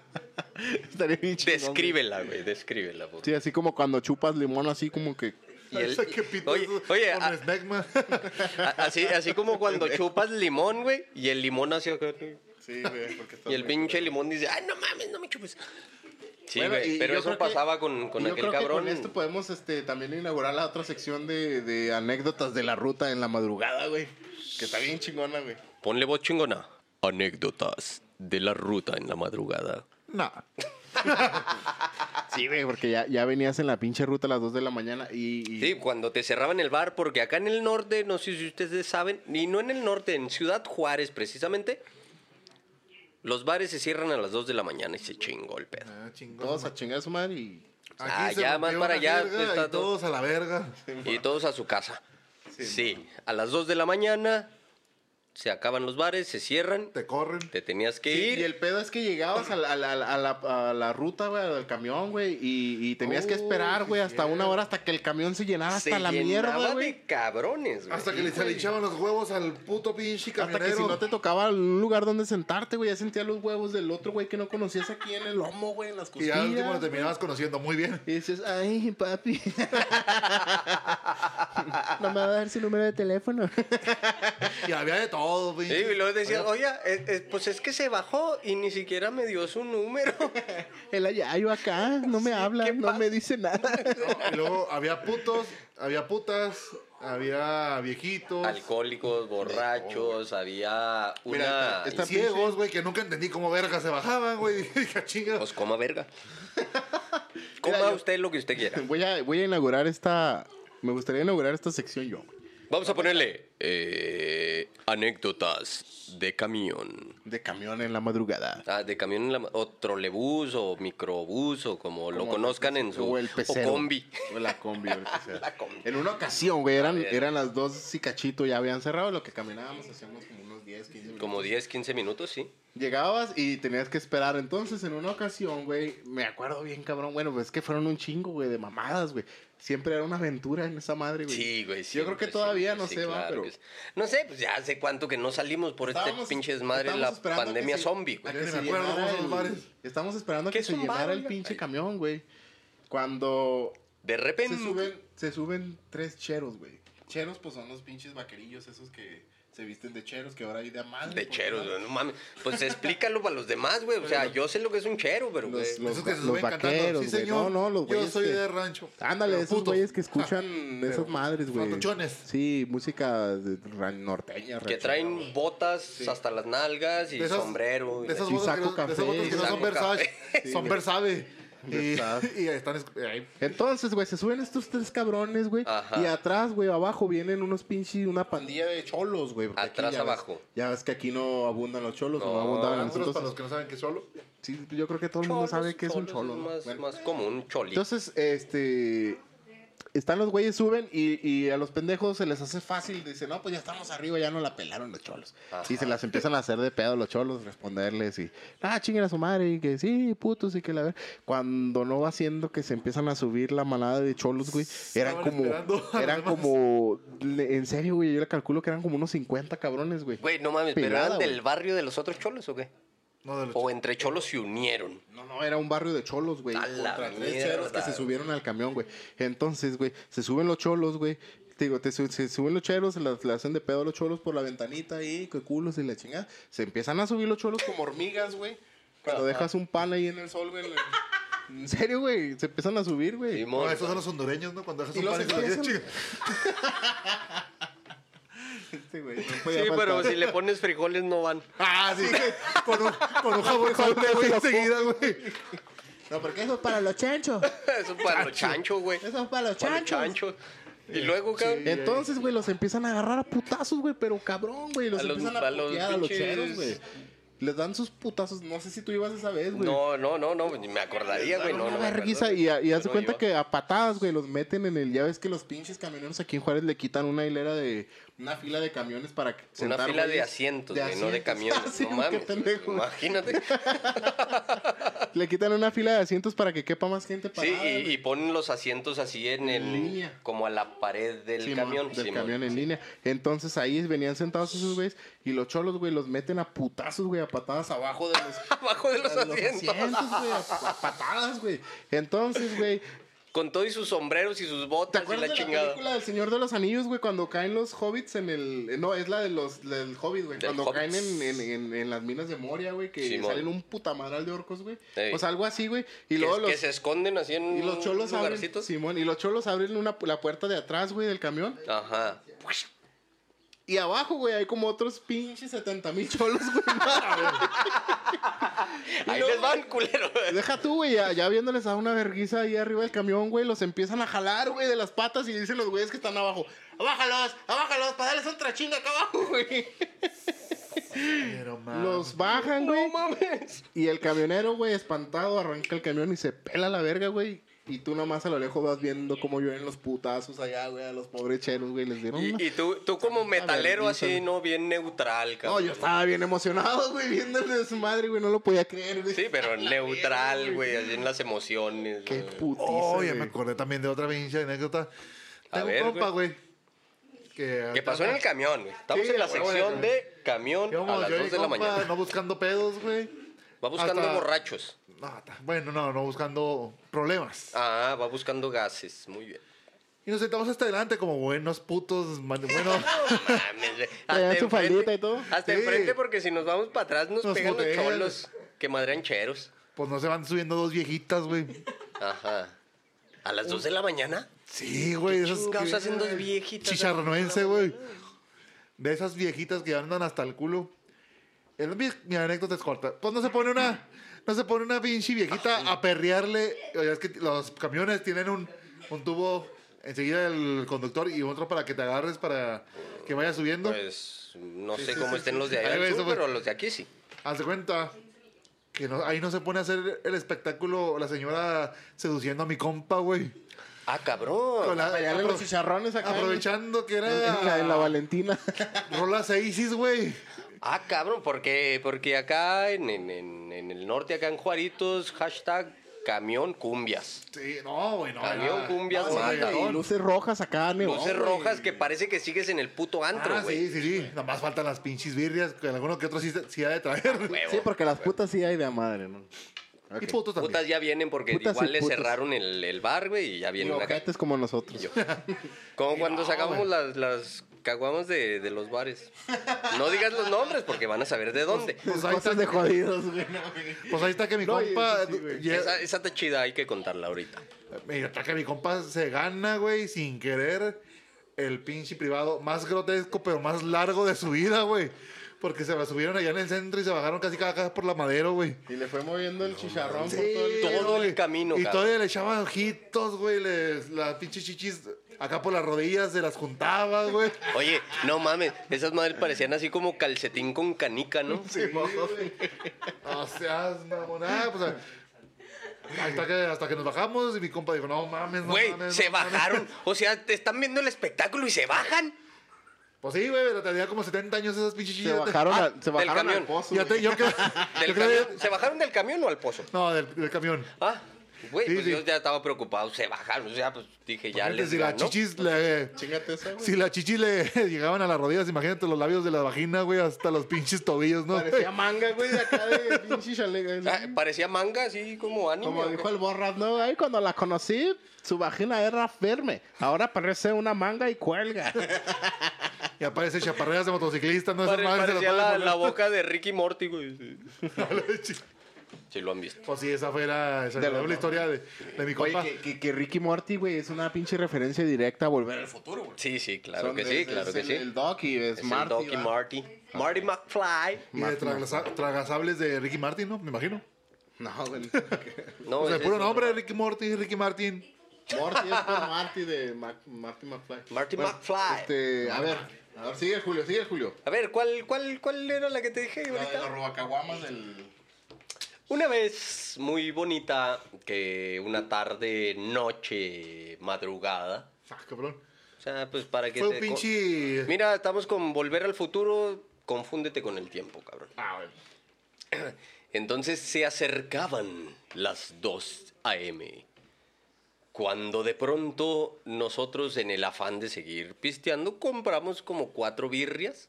[0.90, 1.60] Estaría bien chingón.
[1.60, 3.08] Descríbela, güey, descríbela.
[3.08, 5.34] por Sí, así como cuando chupas limón, así como que.
[5.72, 5.96] Y el-
[6.32, 7.24] pito oye, es oye, con
[8.60, 12.14] a- así, así como cuando chupas limón, güey, y el limón hacia acá.
[12.66, 15.58] Sí, güey, porque Y el pinche limón dice, ay, no mames, no me chupes.
[16.48, 18.58] Sí, Bueno, güey, y pero eso que- pasaba con, con y yo aquel creo que
[18.58, 18.80] cabrón.
[18.84, 23.12] con esto podemos este, también inaugurar la otra sección de, de anécdotas de la ruta
[23.12, 24.08] en la madrugada, güey.
[24.60, 25.56] Que está bien chingona, güey.
[25.82, 26.68] Ponle voz chingona.
[27.02, 29.86] Anécdotas de la ruta en la madrugada.
[30.10, 30.32] no.
[32.36, 34.70] Sí, güey, porque ya, ya venías en la pinche ruta a las 2 de la
[34.72, 35.44] mañana y.
[35.52, 38.48] y- Sí, cuando te cerraban el bar, porque acá en el norte, no sé si
[38.48, 41.82] ustedes saben, y no en el norte, en Ciudad Juárez precisamente,
[43.24, 45.86] los bares se cierran a las 2 de la mañana y se chingó el pedo.
[45.90, 46.46] Ah, chingón.
[46.48, 47.68] Todos a chingar a su madre y.
[48.00, 49.68] Aquí Ah, se ya, más para allá, está y todo.
[49.70, 50.68] todos a la verga.
[51.06, 52.02] Y todos a su casa.
[52.58, 54.50] Sí, Sí, a las 2 de la mañana
[55.34, 57.40] se acaban los bares, se cierran, Te corren.
[57.52, 58.40] te tenías que Sí, ir.
[58.40, 61.28] y el pedo es que llegabas a la, a la- a la- a la ruta,
[61.30, 64.84] güey, al camión, güey, y, y tenías que Oh, esperar, güey, hasta una hora hasta
[64.84, 66.92] que el camión se llenara se hasta la mierda, güey.
[66.92, 67.98] de cabrones, güey.
[67.98, 70.76] Hasta que le, se echaban los huevos al puto pinche Hasta camionero.
[70.76, 73.90] que si no te tocaba un lugar donde sentarte, güey, ya sentías los huevos del
[73.90, 76.36] otro güey que no conocías aquí en el lomo, güey, en las Y costillas.
[76.36, 78.02] ya al último lo terminabas conociendo muy bien.
[78.06, 79.42] Y dices, ay, papi.
[82.02, 83.50] no me va a dar su número de teléfono.
[84.68, 85.21] Y había de todo,
[85.68, 89.12] Sí, y luego decía, oye, eh, eh, pues es que se bajó y ni siquiera
[89.12, 90.14] me dio su número.
[90.92, 93.00] El ayayo acá, no me habla, ¿qué no pasa?
[93.00, 93.60] me dice nada.
[93.98, 95.46] No, y luego había putos,
[95.78, 96.58] había putas,
[97.00, 98.46] había viejitos.
[98.46, 101.84] Alcohólicos, borrachos, había Mira, una...
[101.86, 104.64] esta- y ciegos, güey, que nunca entendí cómo verga se bajaban, güey.
[104.76, 105.38] Dije, chinga.
[105.38, 106.08] Pues coma verga.
[107.62, 108.82] Coma Mira, yo- usted lo que usted quiera.
[108.88, 110.46] Voy a, voy a inaugurar esta.
[110.82, 112.24] Me gustaría inaugurar esta sección yo.
[112.72, 117.16] Vamos a ponerle eh, anécdotas de camión.
[117.26, 118.64] De camión en la madrugada.
[118.66, 123.04] Ah, de camión en la, o trolebús o microbús o como, lo conozcan en su
[123.04, 123.72] o el pecero.
[123.72, 124.10] o combi.
[124.34, 124.88] O la combi.
[124.88, 125.04] o el.
[125.42, 125.82] La combi.
[125.84, 129.12] En una ocasión, güey, eran, eran las dos y cachito, ya habían cerrado.
[129.12, 131.20] Lo que caminábamos hacíamos como unos 10, 15 minutos.
[131.20, 132.50] Como 10, 15 minutos, sí.
[132.76, 134.38] Llegabas y tenías que esperar.
[134.38, 137.14] Entonces, en una ocasión, güey, me acuerdo bien, cabrón.
[137.14, 139.26] Bueno, pues es que fueron un chingo, güey, de mamadas, güey.
[139.62, 141.36] Siempre era una aventura en esa madre, güey.
[141.38, 141.84] Sí, güey.
[141.84, 143.54] Yo creo que todavía siempre, no sí, se va, claro pero.
[143.54, 143.60] que.
[143.96, 147.12] No sé, pues ya hace cuánto que no salimos por este Estábamos- pinche desmadre, la
[147.22, 148.34] pandemia que se- zombie, güey.
[148.34, 149.54] que se me acuerdo el- bares.
[149.84, 151.58] Estamos esperando a ¿Qué que es se bar, llenara el pinche Ay.
[151.58, 152.24] camión, güey.
[152.90, 153.72] Cuando
[154.04, 154.58] De se repente.
[154.58, 156.80] suben, se suben tres cheros, güey.
[157.08, 160.70] Cheros, pues son los pinches vaquerillos esos que se visten de cheros, que ahora hay
[160.70, 161.14] de madre.
[161.14, 162.16] De cheros, no- güey, no mames.
[162.42, 163.98] Pues explícalo para los demás, güey.
[164.00, 165.62] O sea, yo sé lo que es un chero, pero, güey.
[165.64, 167.50] Los, los, Esos que se los vaqueros, Sí, señor.
[167.52, 168.90] No, no, los Yo soy que- de rancho.
[169.00, 171.66] Ándale, Pero esos güeyes que escuchan Pero esas madres, güey.
[171.70, 172.14] fantochones.
[172.26, 173.58] Sí, música de
[173.94, 174.60] norteña.
[174.60, 175.34] Que traen güey.
[175.34, 178.04] botas hasta las nalgas y De esas- sombrero.
[178.06, 180.10] y De esas botas que no, de esas café, botas que no son Versace.
[180.32, 180.52] café.
[180.52, 181.41] Son Versace.
[182.38, 182.76] Y, están.
[182.76, 183.28] es- ahí.
[183.40, 185.66] Entonces, güey, se suben estos tres cabrones, güey.
[186.02, 189.50] Y atrás, güey, abajo vienen unos pinches, una pandilla de cholos, güey.
[189.56, 190.42] Atrás, ya ves- abajo.
[190.56, 193.14] ya ves que aquí no abundan los cholos, no, No, abundaban Nosotros, nosotros.
[193.14, 194.04] para los que no saben qué solo.
[194.42, 196.36] Sí, yo creo que todo el mundo Cholos, sabe que es un cholo.
[196.36, 196.44] ¿no?
[196.50, 197.80] más, Bueno, más común, cholito.
[197.80, 199.20] Entonces, este.
[199.94, 203.04] Están los güeyes, suben y, y a los pendejos se les hace fácil.
[203.04, 205.36] Dicen, no, pues ya estamos arriba, ya no la pelaron los cholos.
[205.70, 209.10] Y se las empiezan a hacer de pedo los cholos, responderles y, ah, chinguen a
[209.10, 210.96] su madre, y que sí, putos, y que la ver.
[211.26, 215.18] Cuando no va haciendo que se empiezan a subir la manada de cholos, güey, eran
[215.18, 219.58] Estaban como, eran como, en serio, güey, yo le calculo que eran como unos 50
[219.58, 220.18] cabrones, güey.
[220.18, 222.70] Güey, no mames, ¿pero eran del barrio de los otros cholos o qué?
[223.24, 225.00] No, de los O entre cholos se unieron.
[225.14, 226.56] No, no, era un barrio de cholos, güey.
[226.56, 228.88] A la Contra tres cheros que se subieron al camión, güey.
[229.20, 231.18] Entonces, güey, se suben los cholos, güey.
[231.58, 233.94] Te digo, te se suben los cheros, se las- le hacen de pedo a los
[233.94, 236.28] cholos por la ventanita ahí, que culos y la chingada.
[236.50, 238.58] Se empiezan a subir los cholos como hormigas, güey.
[239.04, 240.66] Cuando dejas un pan ahí en el sol, güey.
[240.66, 240.78] en el-
[241.62, 242.40] En serio, güey.
[242.40, 243.40] Se empiezan a subir, güey.
[243.44, 243.66] Simón.
[243.66, 244.64] No, esos son los hondureños, ¿no?
[244.64, 245.82] Cuando dejas Y un pan lo empiezan- chinga.
[248.72, 251.42] Este, güey, no Sí, pero si le pones frijoles no van.
[251.60, 252.06] Ah, sí.
[252.66, 255.18] Con un, con un jabón güey, enseguida, güey.
[256.10, 257.42] No, porque eso es para los chanchos.
[257.80, 258.98] Eso es para los chanchos, güey.
[258.98, 260.00] Eso es para los Para los chanchos.
[260.00, 260.36] chanchos.
[260.94, 261.68] Y luego, cabrón.
[261.68, 264.90] Entonces, güey, los empiezan a agarrar a putazos, güey, pero cabrón, güey.
[264.90, 266.78] Los A los- empiezan a, a los a los cheros, güey.
[267.42, 268.42] Les dan sus putazos.
[268.44, 269.66] No sé si tú ibas esa vez, güey.
[269.68, 271.54] No, no, no, no, ni me acordaría, güey.
[271.54, 272.32] No, no acuerdo.
[272.34, 273.18] y, y haz de No cuenta iba.
[273.18, 274.94] que a patadas, güey, los meten en el.
[274.94, 277.90] Ya ves que los pinches camioneros aquí en Juárez le quitan una hilera de.
[278.20, 281.24] Una fila de camiones para que- Una sentar fila de asientos, de güey, no de
[281.24, 281.72] camiones.
[281.74, 282.24] Sí, no mames.
[282.26, 282.72] pendejo.
[282.74, 283.42] Imagínate.
[285.14, 287.70] Le quitan una fila de asientos para que quepa más gente Sí, parada.
[287.70, 289.74] y, ponen los asientos así en el.
[289.74, 290.20] línea.
[290.24, 291.92] Como a la pared del camión.
[291.92, 292.80] Del camión en línea.
[293.04, 297.22] Entonces ahí venían sentados esos güeyes y los cholos, güey, los meten a putazos, güey,
[297.22, 299.62] a patadas abajo de los, Abajo de los los asientos.
[299.64, 301.60] güey, a, a patadas, güey.
[301.92, 302.82] Entonces, güey,
[303.32, 305.68] Con todo y sus sombreros y sus ¿te botas y acuerdas la de la chingada.
[305.70, 308.82] película del Señor de los Anillos, güey, cuando caen los hobbits en el...
[308.82, 310.40] No, es la de los, del hobbit, güey.
[310.40, 314.26] Cuando caen en, en, en, en las minas de Moria, güey, que salen un putamadral
[314.26, 314.78] de orcos, güey.
[314.98, 315.14] Ey.
[315.14, 315.86] O sea, algo así, güey.
[316.10, 316.52] Y Que, luego los...
[316.52, 318.38] que se esconden así en Y los cholos abren.
[318.64, 321.58] Simón, y los cholos abren una, la puerta de atrás, güey, del camión.
[321.70, 322.22] Ajá.
[323.72, 326.66] Y abajo, güey, hay como otros pinches 70 mil cholos, güey.
[329.08, 330.12] Ahí luego- les van, culero.
[330.34, 333.62] Deja tú, güey, ya, ya viéndoles a una verguiza ahí arriba del camión, güey, los
[333.62, 336.46] empiezan a jalar, güey, de las patas y dicen los güeyes que están abajo,
[336.78, 339.68] abájalos, abájalos, para darles otra chinga acá abajo, güey.
[341.82, 342.88] Los bajan, güey.
[342.88, 343.64] No mames.
[343.74, 347.42] Y el camionero, güey, espantado, arranca el camión y se pela la verga, güey.
[347.72, 350.92] Y tú nomás a lo lejos vas viendo cómo llueven los putazos allá, güey, a
[350.92, 354.20] los pobres cheros, güey, les dieron una- Y, y tú, tú como metalero así.
[354.22, 354.42] ¿no?
[354.42, 355.66] Bien neutral, No, cabrón.
[355.66, 359.02] yo estaba bien emocionado, güey, viendo el de su madre, güey, no lo podía creer,
[359.04, 359.16] güey.
[359.16, 362.04] Sí, pero neutral, güey, así en las emociones.
[362.04, 362.38] Qué güey.
[362.38, 363.20] putiza, Oh, ya güey.
[363.20, 364.90] me acordé también de otra pinche anécdota.
[365.50, 366.36] A Tengo ver, un compa, güey.
[367.36, 368.74] Que, ¿Qué pasó en el camión, güey?
[368.74, 369.82] Estamos Sí, en la güey, sección güey.
[369.90, 371.86] de camión a Íbamos las yo y 2 mi de la mañana.
[371.88, 373.10] no buscando pedos, güey.
[373.64, 374.78] Va buscando hasta- borrachos.
[375.44, 377.52] Bueno, no, no buscando problemas.
[377.56, 379.08] Ah, va buscando gases.
[379.08, 379.42] Muy bien.
[380.06, 382.20] Y nos sentamos hasta adelante como buenos putos.
[382.22, 382.72] man- Bueno,
[383.28, 383.90] Mames, güey.
[384.08, 385.18] Traían Hasta su faldita enfrente- y todo.
[385.32, 385.60] Hasta Sí.
[385.60, 389.52] enfrente porque si nos vamos para atrás nos, Nos pegan los cholos que madrean cheros.
[389.76, 391.46] pues no se van subiendo dos viejitas, güey.
[392.00, 392.50] Ajá.
[393.24, 394.28] ¿A las 2 de la mañana?
[394.46, 395.20] Sí, güey.
[395.24, 396.70] esas chingados que- hacen dos viejitas?
[396.70, 397.76] Chicharronuense, güey.
[398.78, 400.70] De esas viejitas que andan hasta el culo.
[401.58, 402.92] Es mi, mi anécdota es corta.
[403.00, 403.88] Pues no se pone una.
[404.26, 406.56] No se pone una pinche viejita a perrearle.
[406.76, 408.48] Oye, es que los camiones tienen un,
[408.92, 409.48] un tubo
[409.84, 412.64] enseguida del conductor y otro para que te agarres para
[413.08, 413.70] que vaya subiendo.
[413.70, 415.40] Pues no sé sí, cómo sí, estén sí.
[415.40, 416.86] los de allá del sur, pero los de aquí sí.
[417.24, 417.92] Haz de cuenta
[418.72, 422.58] que no- ahí no se pone a hacer el espectáculo la señora seduciendo a mi
[422.58, 423.32] compa, güey.
[423.88, 424.66] Ah, cabrón.
[424.66, 426.12] Con la- apro- los chicharrones acá.
[426.12, 428.38] aprovechando que era en la, en la Valentina.
[429.00, 430.14] rola Seisis, güey.
[430.62, 435.74] Ah, cabrón, porque, porque acá en, en, en- el norte, acá en Juaritos, hashtag
[436.06, 437.24] camión cumbias.
[437.32, 438.22] Sí, no, güey, no.
[438.22, 439.52] Camión era- cumbias no, mata.
[439.52, 443.04] sí, y luces rojas acá, neón, Luces rojas que parece que sigues en el puto
[443.04, 443.68] antro, Ah, güey.
[443.68, 444.00] sí, sí, sí.
[444.10, 447.18] Nada más faltan las pinches birrias, que alguno que otro sí, sí ha de traer.
[447.30, 447.52] Huevo.
[447.52, 449.24] Sí, porque las putas sí hay de madre, ¿no?
[450.00, 450.52] Y putos también.
[450.54, 453.50] Putas ya vienen porque Putas igual y le cerraron el, el bar, güey, y ya
[453.50, 453.86] Y vienen acá.
[453.86, 454.82] ojetes como nosotros.
[454.82, 454.90] Yo.
[455.76, 459.12] Como cuando no, sacábamos las, las caguamas de, de los bares.
[459.78, 461.76] No digas los nombres porque van a saber de dónde.
[461.84, 463.26] Pues ahí Cosas está, de jodidos, güey.
[463.30, 463.76] no, güey.
[463.90, 465.04] pues ahí está que mi No, y compa.
[465.04, 465.42] eso sí, güey.
[465.42, 467.42] lle- Esa, esa está chida, hay que contarla ahorita.
[467.88, 470.82] Mira, está que mi compa se gana, güey, sin querer,
[471.38, 474.90] el pinche privado más grotesco, pero más largo de su vida, güey.
[475.40, 477.84] Porque se la subieron allá en el centro y se bajaron casi cada casa por
[477.84, 478.56] la madero, güey.
[478.70, 480.62] Y le fue moviendo el chicharrón por Sí, todo el...
[480.62, 481.16] Todo el güey.
[481.16, 481.72] camino, Y cabrón.
[481.82, 483.40] todavía le echaban ojitos, güey.
[483.40, 484.82] les- Las pinches chichis
[485.22, 487.32] acá por las rodillas se las juntaba, güey.
[487.56, 491.44] Oye, no mames, esas madres parecían así como calcetín con canica, ¿no?
[491.50, 492.34] Sí, güey.
[493.06, 494.74] O sea, mamona, pues.
[496.00, 498.96] Hasta que, hasta que nos bajamos y mi compa dijo, no mames, no Güey, mames.
[498.96, 499.34] se no mames".
[499.34, 499.68] bajaron.
[499.84, 502.14] O sea, te están viendo el espectáculo y se bajan.
[503.02, 505.18] Pues sí, güey, pero tenía como 70 años esas pinches Se chillas.
[505.20, 506.46] bajaron, Ah, al, se del bajaron al camión.
[506.46, 506.76] pozo.
[506.76, 507.02] Ya te, güey.
[507.02, 508.40] yo creo, Del yo creo- camión.
[508.40, 509.64] ¿Se bajaron del camión o al pozo?
[509.74, 510.64] No, del, del camión.
[510.80, 511.02] Ah,
[511.52, 511.92] güey, Sí, pues sí.
[511.92, 512.94] yo ya estaba preocupado.
[512.94, 513.48] Se bajaron.
[513.52, 515.06] O sea, pues dije, ya les si las ganó.
[515.10, 515.92] chichis le...
[515.96, 516.66] Chingate esa, güey.
[516.66, 520.00] Si las chichis le llegaban a las rodillas, imagínate los labios de la vagina, güey,
[520.00, 521.36] hasta los pinches tobillos, ¿no?
[521.36, 523.82] Parecía manga, güey, de acá de pinche chale.
[523.90, 525.66] Ah, parecía manga, así como anime.
[525.68, 526.78] Como ¿o dijo el borras, ¿no?
[526.78, 529.62] Ahí cuando la conocí, su vagina era firme.
[529.80, 531.74] Ahora parece una manga y cuelga.
[533.00, 534.64] Y aparece chaparreras de motociclistas, ¿no?
[534.68, 537.18] Pare- las parecía la, la boca de Ricky Morty, güey.
[539.12, 539.62] Sí, Sí lo han visto.
[539.66, 541.12] Pues sí, esa fue la, esa De los la dos.
[541.12, 542.44] historia de, de mi Oye, compa.
[542.44, 546.04] que, que, que Ricky Morty, güey, es una pinche referencia directa a volver al futuro,
[546.06, 546.18] güey.
[546.18, 547.74] Sí, sí, claro Son- que sí, es- claro es que el, sí.
[547.74, 548.84] El Doc y es, es Marty.
[548.84, 549.22] el Doc y ¿va?
[549.24, 549.64] Marty.
[549.94, 551.00] Marty McFly.
[551.14, 553.38] Y de tragasa- tragasables de Ricky Martin, ¿no?
[553.40, 553.82] Me imagino.
[554.40, 554.90] No, güey.
[555.68, 556.56] No, o sea, ese puro es nombre, otro.
[556.56, 557.86] Ricky Morty, Ricky Martin.
[558.40, 560.78] Morty es por Marty de Mac- Marty McFly.
[560.90, 561.58] Marty McFly.
[561.82, 562.58] Este, a ver,
[562.98, 564.16] a ver, sigue Julio, sigue Julio.
[564.26, 566.60] A ver, ¿cuál, cuál, ¿cuál era la que te dije La de ahorita?
[566.62, 567.86] los robacaguamas del...
[568.92, 574.70] Una vez muy bonita, que una tarde, noche, madrugada.
[574.90, 575.38] Ah, cabrón.
[575.78, 576.82] O sea, pues para que Fue un te...
[576.82, 577.64] pinche...
[577.70, 581.30] Mira, estamos con Volver al Futuro, confúndete con el tiempo, cabrón.
[581.38, 581.62] Ah,
[582.52, 582.64] güey.
[583.14, 586.86] Entonces se acercaban las 2 a.m.
[587.94, 593.88] Cuando de pronto nosotros en el afán de seguir pisteando compramos como cuatro birrias,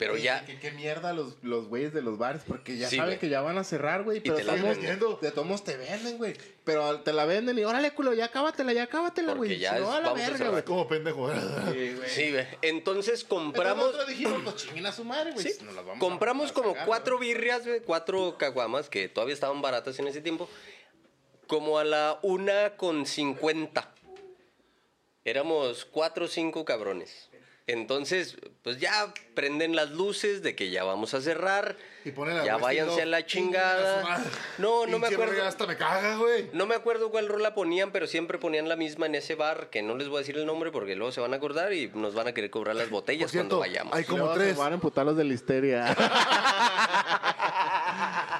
[0.00, 0.44] pero Oye, ya...
[0.46, 3.58] ¿Qué, mierda los, los güeyes de los bares, porque ya Sí, saben que ya van
[3.58, 4.20] a cerrar, güey.
[4.20, 6.34] Pero te la de todos- te venden, güey.
[6.64, 9.58] Pero te la venden y órale, culo, ya cábatela, ya cábatela, güey.
[9.58, 10.64] ya Si no, es- a la verga, güey.
[10.64, 11.30] Como pendejo.
[11.30, 12.08] Sí, güey.
[12.08, 12.46] Sí, güey.
[12.62, 12.70] Entonces
[13.20, 13.84] Entonces compramos...
[13.84, 15.44] nosotros dijimos, pues chinguen a su madre, güey.
[15.46, 15.62] Sí.
[15.64, 19.34] Nos las vamos a- Compramos a como sacar, cuatro birrias, güey, cuatro caguamas, que todavía
[19.34, 20.48] estaban baratas en ese tiempo,
[21.46, 23.92] como a la una con cincuenta.
[25.24, 27.28] Éramos cuatro o cinco cabrones.
[27.72, 31.76] Entonces, pues ya prenden las luces de que ya vamos a cerrar.
[32.04, 34.24] Y pone la ya váyanse a la Chinga chingada.
[34.58, 35.42] No, no me acuerdo.
[35.44, 36.50] Hasta me caga, güey.
[36.52, 39.82] No me acuerdo cuál rola ponían, pero siempre ponían la misma en ese bar, que
[39.82, 42.14] no les voy a decir el nombre porque luego se van a acordar y nos
[42.14, 43.94] van a querer cobrar las botellas cierto, cuando vayamos.
[43.94, 44.54] hay como tres.
[44.54, 45.96] Se van a emputar los de la histeria.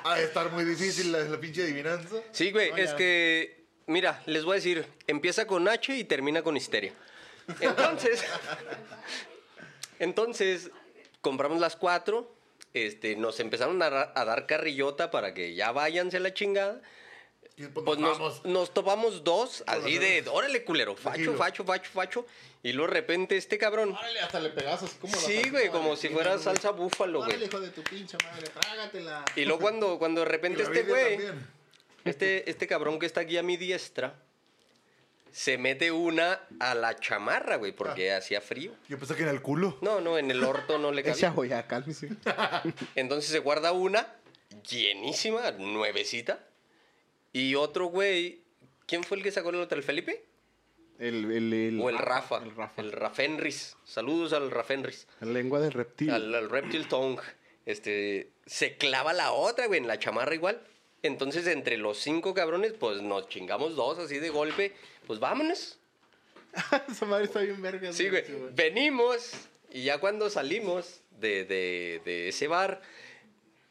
[0.03, 2.17] Ha de estar muy difícil la, la pinche adivinanza.
[2.33, 2.97] Sí, güey, No, es ya.
[2.97, 6.93] que, mira, les voy a decir, empieza con H y termina con histeria.
[7.61, 8.25] Entonces,
[9.99, 10.71] entonces,
[11.21, 12.33] compramos las cuatro,
[12.75, 16.81] este, nos empezaron a, a dar carrillota para que ya váyanse a la chingada.
[17.57, 18.45] Y pues, Pues nos nos, vamos.
[18.47, 22.27] nos topamos dos, así de, órale, culero, facho, facho, facho, facho.
[22.63, 25.97] Y luego de repente este cabrón, Órale, hasta le pegas así como sí, güey, como
[25.97, 27.45] si fuera salsa búfalo, güey.
[27.45, 29.25] hijo de tu pinche madre, trágatela.
[29.37, 31.19] Y luego cuando, cuando de repente este güey...
[32.03, 34.15] Este, este cabrón que está aquí a mi diestra
[35.33, 38.73] se mete una a la chamarra, güey, porque hacía frío.
[38.89, 39.79] Yo pensé que en el culo.
[39.81, 41.31] No, no, en el orto no le cabía.
[41.31, 42.11] joya, cálmese.
[42.95, 44.07] Entonces se guarda una
[44.69, 46.41] llenísima, nuevecita.
[47.33, 48.43] Y otro güey,
[48.87, 49.79] ¿quién fue el que sacó el otro?
[49.79, 50.25] ¿El Felipe?
[50.99, 52.39] El, el, el, o el Rafa.
[52.43, 52.83] El Rafa.
[52.83, 53.77] El Rafenris.
[53.85, 55.07] Saludos al Rafenris.
[55.21, 56.11] La lengua del reptil.
[56.11, 57.23] Al, al Reptile Tongue.
[57.67, 60.61] Este, se clava la otra, güey, en la chamarra igual.
[61.03, 64.73] Entonces, entre los cinco cabrones, pues nos chingamos dos así de golpe.
[65.07, 65.79] Pues vámonos.
[66.91, 67.93] Esa madre está bien verga.
[67.93, 68.25] Sí, güey.
[68.53, 69.33] Venimos
[69.71, 72.83] y ya cuando salimos de, de, de ese bar,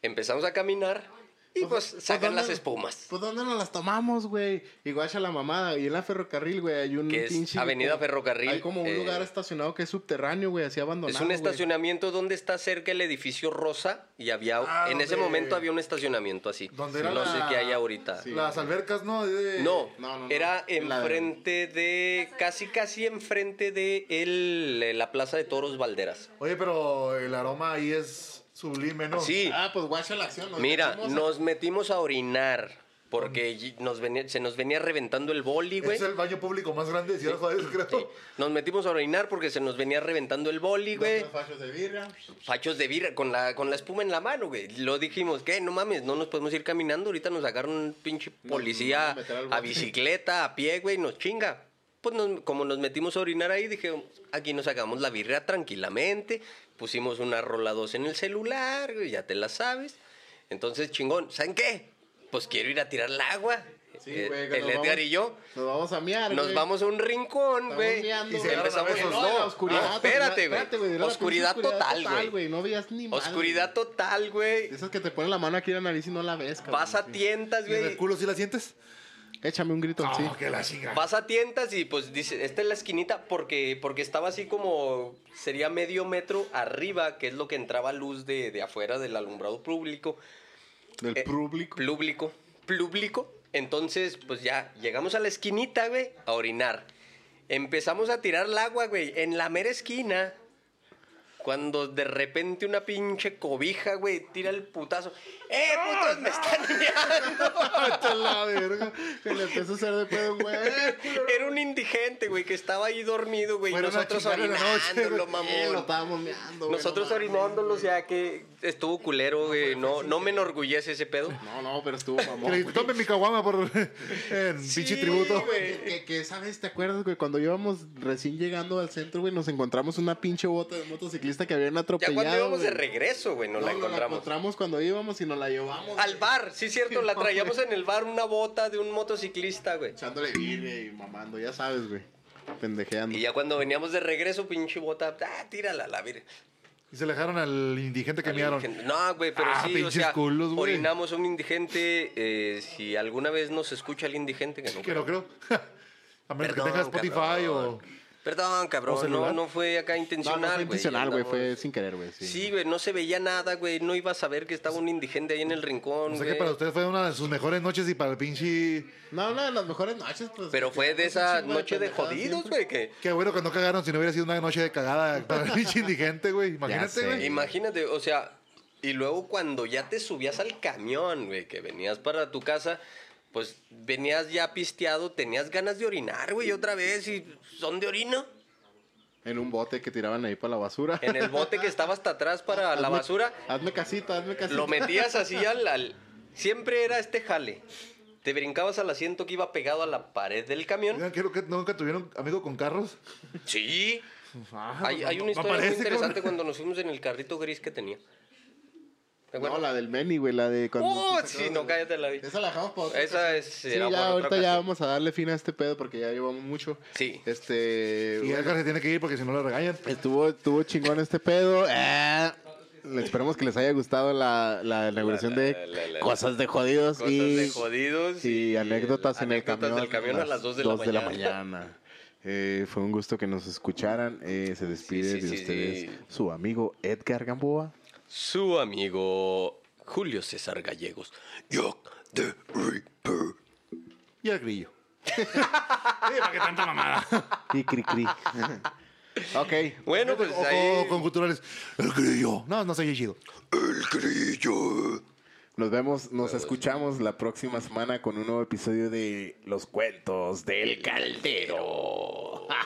[0.02, 1.19] empezamos a caminar
[1.56, 3.06] y pues, sacan ¿dónde- las espumas.
[3.10, 4.64] Pues ¿dónde nos las tomamos, güey?
[4.86, 5.78] Igual a la mamada.
[5.78, 7.60] Y en la ferrocarril, güey, hay un Que es pinche...
[7.60, 11.18] Avenida como- Ferrocarril, Hay como un eh, lugar estacionado que es subterráneo, güey, así abandonado,
[11.18, 15.56] Es un estacionamiento donde está cerca el edificio Rosa y había, Ah, en ese momento
[15.56, 16.70] había un estacionamiento así.
[16.74, 18.22] Donde era no la- sé qué hay ahorita.
[18.24, 18.32] Sí.
[18.32, 19.26] Las albercas, ¿no?
[19.26, 20.30] De- No, No, no, no.
[20.34, 26.30] era enfrente de, casi casi enfrente de el, la Plaza de Toros Valderas.
[26.40, 29.22] Oye, pero el aroma ahí es sublime, ¿no?
[29.22, 30.52] Sí, Ah, pues guacha la acción.
[30.52, 32.72] nos mira, metimos a- nos metimos a orinar
[33.10, 35.96] porque nos venía- se nos venía reventando el boli, güey.
[35.96, 37.88] Es el baño público más grande de Ciudad Juárez, creo.
[37.90, 38.06] Sí,
[38.38, 41.24] Nos metimos a orinar porque se nos venía reventando el boli, güey.
[41.24, 42.08] Fachos de birra.
[42.44, 44.68] Fachos de birra con la, con la espuma en la mano, güey.
[44.78, 45.60] Lo dijimos, ¿qué?
[45.60, 47.08] No mames, no nos podemos ir caminando.
[47.10, 51.64] Ahorita nos sacaron un pinche policía meter al a bicicleta, a pie, güey, nos chinga.
[52.02, 53.92] Pues nos- como nos metimos a orinar ahí, dije,
[54.32, 56.42] aquí nos sacamos la birra tranquilamente.
[56.80, 59.96] Pusimos una rola 2 en el celular, güey, ya te la sabes.
[60.50, 61.90] Entonces, chingón, ¿saben qué?
[62.32, 63.62] Pues quiero ir a tirar el agua.
[64.04, 65.38] Sí, Eh, güey, el Edgar vamos- y yo.
[65.56, 66.56] Nos vamos a miar, Nos güey.
[66.56, 68.02] vamos a un rincón, Estamos güey.
[68.02, 68.58] meando, Y se güey.
[68.58, 69.96] empezamos empezamos No, la oscuridad.
[69.96, 70.62] espérate, güey.
[70.62, 72.48] espérate, de la Oscuridad total, güey.
[72.48, 74.68] No veías ni madre, Oscuridad total, güey.
[74.68, 74.74] güey.
[74.76, 76.80] Esas que te ponen la mano aquí en la nariz y no la ves, cabrón.
[76.80, 77.98] Vas a tientas, ¿Y en el güey.
[77.98, 78.74] culo sí la sientes?
[79.42, 80.24] Échame un grito, sí.
[80.30, 80.94] Oh, que la chinga.
[80.94, 85.16] Vas a tientas y pues dice, esta es la esquinita porque, porque estaba así como,
[85.34, 89.64] sería medio metro arriba, que es lo que entraba luz de, de afuera del alumbrado
[89.64, 90.18] público.
[91.02, 91.78] Del Eh, público.
[91.78, 92.34] Público.
[92.66, 93.32] Público.
[93.54, 96.86] Entonces, pues ya, llegamos a la esquinita, güey, a orinar.
[97.48, 100.34] Empezamos a tirar el agua, güey, en la mera esquina.
[101.44, 105.14] Cuando de repente una pinche cobija, güey, tira el putazo.
[105.50, 106.60] ¡Eh, putos, me están
[108.12, 108.92] a la verga.
[109.24, 110.56] Que le empezó a hacer de pedo, güey.
[111.34, 113.74] Era un indigente, güey, que estaba ahí dormido, güey.
[113.74, 115.06] A nosotros orinándolo, güey.
[115.06, 115.78] Eh, lo mamón.
[115.78, 119.78] estábamos güey, Nosotros no orinándolo, o sea que estuvo culero, güey.
[119.78, 121.32] No, no me enorgullece ese pedo.
[121.46, 122.74] No, no, pero estuvo mamón.
[122.74, 123.56] tome mi caguama por
[124.30, 125.42] en pinche tributo.
[125.46, 125.84] güey.
[125.86, 126.60] Que, que, ¿sabes?
[126.60, 127.16] ¿Te acuerdas, güey?
[127.16, 130.84] Cuando íbamos recién llegando al centro, güey, nos encontramos una pinche bota de
[131.30, 132.16] motociclista que habían Ya atropellado.
[132.16, 134.18] cuando íbamos de regreso, güey, nos No, la nos encontramos.
[134.18, 135.98] encontramos cuando íbamos y nos la llevamos.
[136.00, 136.20] Al güey.
[136.20, 139.92] bar, sí, cierto, la traíamos en el bar una bota de un motociclista, güey.
[139.92, 142.02] Echándole birria y mamando, ya sabes, güey.
[142.60, 143.16] Pendejeando.
[143.18, 146.24] Y ya cuando veníamos de regreso, pinche bota, ah, tírala, la vir.
[146.92, 148.62] Y se le dejaron al indigente que miaron.
[148.86, 150.74] No, güey, pero Ah, sí, o pinches sea, culos, güey.
[150.74, 152.12] orinamos a un indigente.
[152.16, 155.26] eh, si alguna vez nos escucha el indigente, que no Que no creo.
[156.30, 157.66] A menos que Perdón, tenga Spotify cabrón.
[157.76, 157.99] o.
[158.24, 161.24] Perdón, ¿O cabrón, no, no fue acá intencional, no fue güey, intencional, güey.
[161.24, 162.12] Fue sin querer, güey.
[162.12, 162.28] Sí.
[162.28, 163.80] Sí, güey, no se veía nada, güey.
[163.80, 166.30] No iba a saber que estaba un indigente ahí en el rincón, O sea güey.
[166.32, 168.86] que para ustedes fue una de sus mejores noches y para el pinche.
[169.12, 170.50] No, una de las mejores noches, pues.
[170.52, 172.92] Pero fue de esa noche de jodidos, güey, que...
[173.02, 175.52] Qué bueno que no cagaron si no hubiera sido una noche de cagada para el
[175.54, 176.56] pinche indigente, güey.
[176.56, 177.26] Imagínate, güey.
[177.26, 178.34] Imagínate, o sea,
[178.82, 182.80] y luego cuando ya te subías al camión, güey, que venías para tu casa,
[183.32, 187.26] pues venías ya pisteado, tenías ganas de orinar, güey, otra vez, y
[187.60, 188.26] son de orina.
[189.26, 190.98] En un bote que tiraban ahí para la basura.
[191.02, 194.56] En el bote que estaba hasta atrás para la basura, Hazme casita, hazme casita.
[194.56, 195.96] lo metías así al, al-
[196.34, 197.62] Siempre era este jale.
[198.24, 200.98] Te brincabas al asiento que iba pegado a la pared del camión.
[201.12, 202.98] Creo que nunca tuvieron amigo con carros.
[203.46, 204.02] Sí.
[204.54, 207.98] Ah, Hay, una historia muy interesante cuando nos fuimos en el carrito gris que tenía.
[209.32, 210.90] ¿Te No, la del Meni, güey, la de cuando...
[210.90, 211.20] ¡Oh!
[211.26, 212.18] Sí, no, cállate la vi.
[212.24, 215.36] Esa la dejamos para Esa es- Sí, ya ahorita ya vamos a darle fin a
[215.36, 216.78] este pedo porque ya llevamos mucho.
[216.96, 217.22] Sí.
[217.26, 218.22] Este...
[218.24, 219.78] Y Edgar se tiene que ir porque si no lo regañan.
[219.86, 221.66] Estuvo, estuvo chingón este pedo.
[221.70, 222.32] Eh,
[223.04, 226.48] esperemos que les haya gustado la, la inauguración La- de la- la- la- Cosas de
[226.48, 226.98] Jodidos.
[226.98, 228.26] Cosas y, de jodidos.
[228.26, 229.82] y anécdotas en el anécdotas camión.
[229.82, 231.44] del camión a las 2 de, la, de la mañana.
[231.44, 231.76] mañana.
[232.24, 234.20] Eh, fue un gusto que nos escucharan.
[234.24, 235.90] Eh, se despide Sí, sí, de sí, ustedes sí.
[236.10, 237.72] su amigo Edgar Gamboa.
[238.10, 241.14] Su amigo Julio César Gallegos.
[241.50, 241.78] Jack
[242.14, 243.36] the Ripper.
[244.24, 244.72] Y el grillo.
[245.06, 245.14] sí,
[246.20, 247.46] para que tanta mamada.
[247.54, 248.06] Y cri cri.
[249.36, 249.54] ok.
[249.86, 250.78] Bueno, pues O, ahí.
[250.80, 251.42] o con culturales.
[251.78, 252.44] El grillo.
[252.48, 253.16] No, no soy chido.
[253.52, 255.04] El grillo.
[255.56, 260.82] Nos vemos, nos escuchamos la próxima semana con un nuevo episodio de Los Cuentos del
[260.82, 262.48] Caldero.